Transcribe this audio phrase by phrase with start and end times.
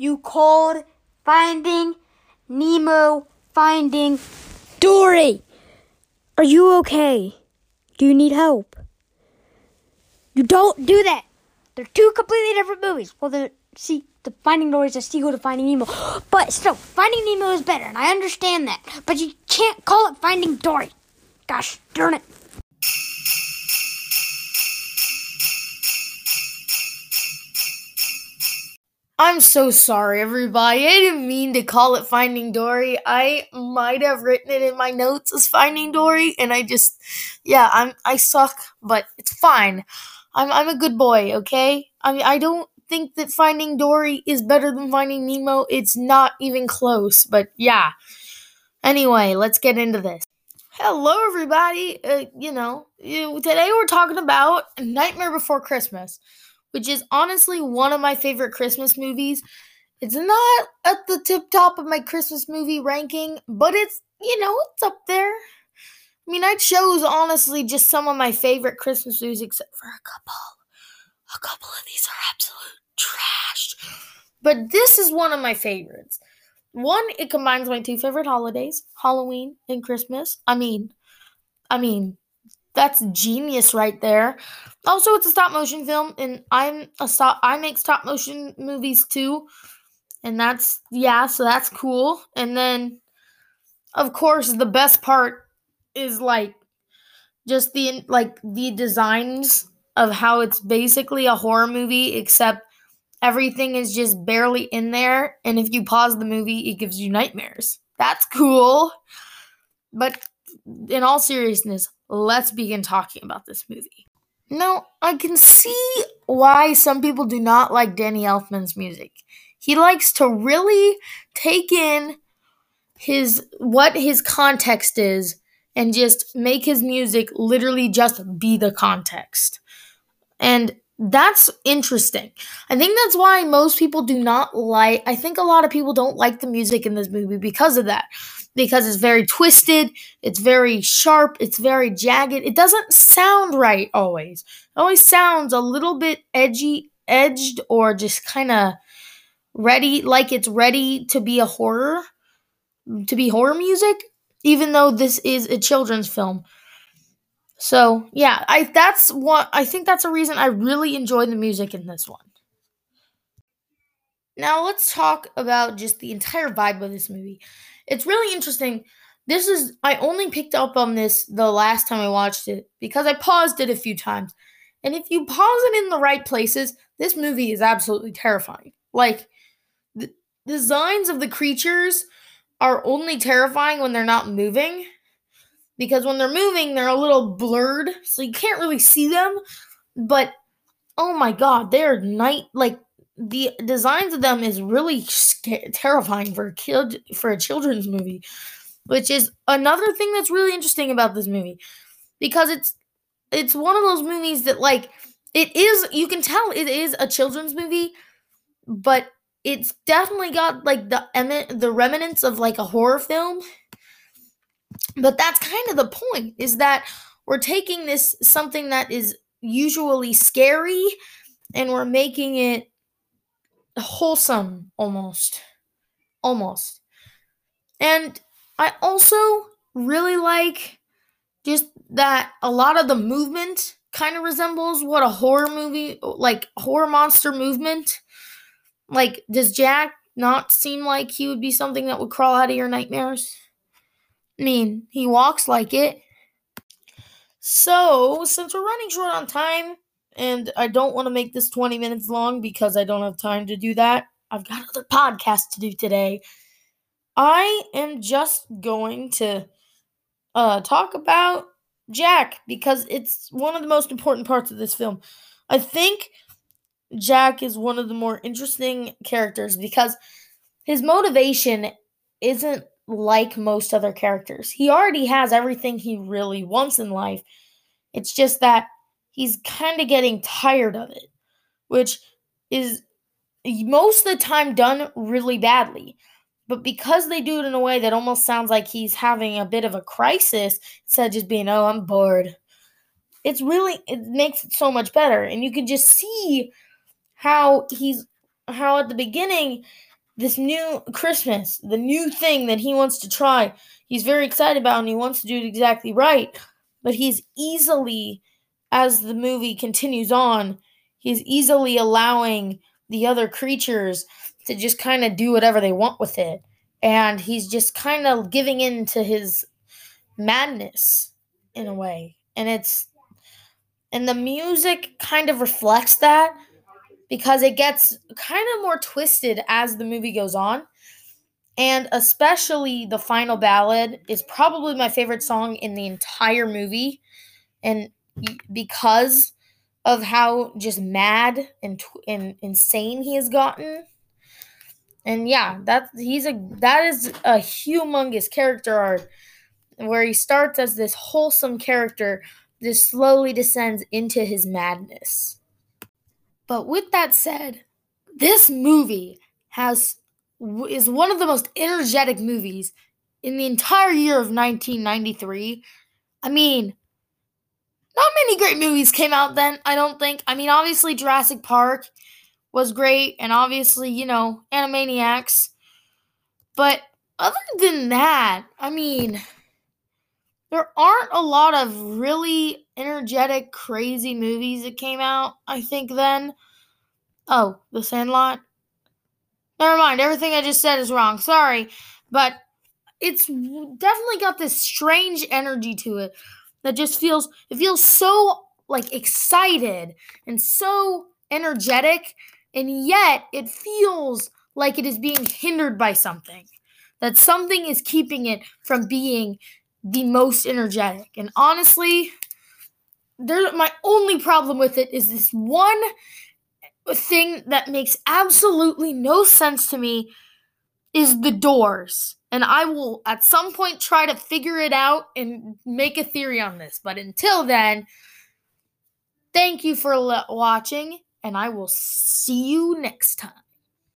[0.00, 0.82] you called
[1.26, 1.94] Finding
[2.48, 4.18] Nemo Finding
[4.80, 5.42] Dory.
[6.38, 7.34] Are you okay?
[7.98, 8.76] Do you need help?
[10.32, 11.26] You don't do that.
[11.74, 13.14] They're two completely different movies.
[13.20, 15.86] Well, the see, the Finding Dory is a sequel to Finding Nemo,
[16.30, 18.80] but still, Finding Nemo is better, and I understand that.
[19.04, 20.92] But you can't call it Finding Dory.
[21.46, 22.22] Gosh darn it.
[29.22, 30.86] I'm so sorry, everybody.
[30.86, 32.96] I didn't mean to call it Finding Dory.
[33.04, 36.98] I might have written it in my notes as Finding Dory, and I just,
[37.44, 39.84] yeah, I'm I suck, but it's fine.
[40.34, 41.90] I'm I'm a good boy, okay?
[42.00, 45.66] I mean, I don't think that Finding Dory is better than Finding Nemo.
[45.68, 47.90] It's not even close, but yeah.
[48.82, 50.24] Anyway, let's get into this.
[50.70, 52.02] Hello, everybody.
[52.02, 56.18] Uh, you know, today we're talking about Nightmare Before Christmas
[56.72, 59.42] which is honestly one of my favorite Christmas movies.
[60.00, 64.56] It's not at the tip top of my Christmas movie ranking, but it's, you know,
[64.72, 65.30] it's up there.
[65.30, 70.00] I mean, I chose honestly just some of my favorite Christmas movies, except for a
[70.08, 70.32] couple.
[71.34, 73.74] A couple of these are absolute trash.
[74.42, 76.18] But this is one of my favorites.
[76.72, 80.38] One, it combines my two favorite holidays, Halloween and Christmas.
[80.46, 80.92] I mean,
[81.68, 82.16] I mean,
[82.74, 84.38] that's genius right there.
[84.86, 87.38] Also, it's a stop motion film, and I'm a stop.
[87.42, 89.46] I make stop motion movies too,
[90.22, 91.26] and that's yeah.
[91.26, 92.22] So that's cool.
[92.36, 93.00] And then,
[93.94, 95.46] of course, the best part
[95.94, 96.54] is like
[97.48, 102.62] just the like the designs of how it's basically a horror movie, except
[103.22, 105.36] everything is just barely in there.
[105.44, 107.78] And if you pause the movie, it gives you nightmares.
[107.98, 108.92] That's cool.
[109.92, 110.18] But
[110.88, 114.06] in all seriousness, let's begin talking about this movie.
[114.50, 119.12] Now, I can see why some people do not like Danny Elfman's music.
[119.58, 120.96] He likes to really
[121.34, 122.16] take in
[122.98, 125.36] his what his context is
[125.76, 129.60] and just make his music literally just be the context.
[130.38, 132.30] And that's interesting.
[132.68, 135.94] I think that's why most people do not like I think a lot of people
[135.94, 138.04] don't like the music in this movie because of that
[138.54, 139.90] because it's very twisted,
[140.20, 142.44] it's very sharp, it's very jagged.
[142.44, 144.42] It doesn't sound right always.
[144.42, 148.74] It always sounds a little bit edgy, edged, or just kind of
[149.54, 152.02] ready, like it's ready to be a horror,
[153.06, 154.04] to be horror music,
[154.42, 156.44] even though this is a children's film.
[157.60, 161.74] So yeah, I that's what I think that's a reason I really enjoy the music
[161.74, 162.20] in this one.
[164.36, 167.40] Now let's talk about just the entire vibe of this movie.
[167.86, 168.84] It's really interesting.
[169.26, 173.06] This is I only picked up on this the last time I watched it because
[173.06, 174.34] I paused it a few times.
[174.82, 178.72] And if you pause it in the right places, this movie is absolutely terrifying.
[178.94, 179.28] Like
[179.94, 180.12] the
[180.46, 182.04] designs of the creatures
[182.60, 184.86] are only terrifying when they're not moving.
[185.80, 189.36] Because when they're moving, they're a little blurred, so you can't really see them.
[189.96, 190.34] But
[190.98, 192.78] oh my god, they're night like
[193.16, 195.04] the designs of them is really
[195.74, 198.22] terrifying for a kid for a children's movie,
[198.86, 201.58] which is another thing that's really interesting about this movie
[202.20, 202.74] because it's
[203.32, 204.90] it's one of those movies that like
[205.34, 207.92] it is you can tell it is a children's movie,
[208.66, 209.08] but
[209.44, 211.06] it's definitely got like the
[211.50, 213.40] the remnants of like a horror film.
[214.96, 216.86] But that's kind of the point is that
[217.26, 220.84] we're taking this something that is usually scary
[221.54, 222.70] and we're making it
[223.78, 225.40] wholesome almost.
[226.22, 226.80] Almost.
[227.78, 228.20] And
[228.58, 229.16] I also
[229.74, 230.78] really like
[231.44, 236.46] just that a lot of the movement kind of resembles what a horror movie like
[236.56, 238.00] horror monster movement
[238.88, 242.56] like does jack not seem like he would be something that would crawl out of
[242.56, 243.34] your nightmares
[244.40, 246.00] i mean he walks like it
[247.40, 249.76] so since we're running short on time
[250.16, 253.46] and I don't want to make this 20 minutes long because I don't have time
[253.46, 254.04] to do that.
[254.30, 256.20] I've got other podcasts to do today.
[257.16, 259.46] I am just going to
[260.34, 261.46] uh, talk about
[261.90, 265.00] Jack because it's one of the most important parts of this film.
[265.48, 266.10] I think
[266.98, 269.96] Jack is one of the more interesting characters because
[270.64, 271.70] his motivation
[272.20, 274.50] isn't like most other characters.
[274.50, 277.22] He already has everything he really wants in life.
[277.92, 278.66] It's just that
[279.10, 281.06] he's kind of getting tired of it,
[281.68, 281.98] which
[282.50, 282.82] is
[283.44, 285.96] most of the time done really badly.
[286.48, 289.46] But because they do it in a way that almost sounds like he's having a
[289.46, 292.36] bit of a crisis instead of just being, oh, I'm bored,
[293.22, 295.22] it's really, it makes it so much better.
[295.22, 296.50] And you can just see
[297.14, 298.04] how he's,
[298.48, 299.64] how at the beginning,
[300.20, 303.52] this new Christmas, the new thing that he wants to try.
[303.88, 306.38] He's very excited about and he wants to do it exactly right.
[306.82, 308.22] But he's easily,
[308.70, 310.58] as the movie continues on,
[310.98, 314.04] he's easily allowing the other creatures
[314.46, 316.42] to just kind of do whatever they want with it.
[316.82, 319.44] And he's just kind of giving in to his
[320.16, 321.12] madness
[321.54, 322.16] in a way.
[322.36, 322.86] And it's
[323.92, 326.32] and the music kind of reflects that
[327.10, 330.64] because it gets kind of more twisted as the movie goes on.
[331.58, 337.02] And especially the final ballad is probably my favorite song in the entire movie.
[337.62, 337.90] And
[338.52, 339.32] because
[339.84, 343.84] of how just mad and, and insane he has gotten.
[345.04, 349.08] And yeah, that he's a that is a humongous character arc
[349.76, 352.22] where he starts as this wholesome character
[352.62, 355.39] just slowly descends into his madness.
[356.50, 357.60] But with that said,
[358.12, 359.20] this movie
[359.50, 359.94] has
[360.68, 362.72] is one of the most energetic movies
[363.22, 365.62] in the entire year of 1993.
[366.24, 366.74] I mean,
[367.96, 370.24] not many great movies came out then, I don't think.
[370.26, 371.86] I mean, obviously Jurassic Park
[372.52, 375.50] was great and obviously, you know, Animaniacs.
[376.56, 376.82] But
[377.20, 379.22] other than that, I mean,
[380.50, 386.34] there aren't a lot of really energetic, crazy movies that came out, I think, then.
[387.28, 388.40] Oh, The Sandlot?
[389.58, 391.18] Never mind, everything I just said is wrong.
[391.18, 391.68] Sorry.
[392.10, 392.32] But
[393.00, 396.12] it's definitely got this strange energy to it
[396.62, 399.94] that just feels it feels so like excited
[400.26, 402.14] and so energetic
[402.54, 406.46] and yet it feels like it is being hindered by something
[407.00, 409.38] that something is keeping it from being
[409.82, 411.10] the most energetic.
[411.16, 412.10] And honestly,
[413.18, 415.80] there my only problem with it is this one
[416.94, 420.10] thing that makes absolutely no sense to me
[420.92, 422.16] is the doors.
[422.32, 426.40] And I will at some point try to figure it out and make a theory
[426.40, 426.80] on this.
[426.82, 427.86] But until then,
[429.32, 429.94] thank you for
[430.28, 433.32] watching, and I will see you next time.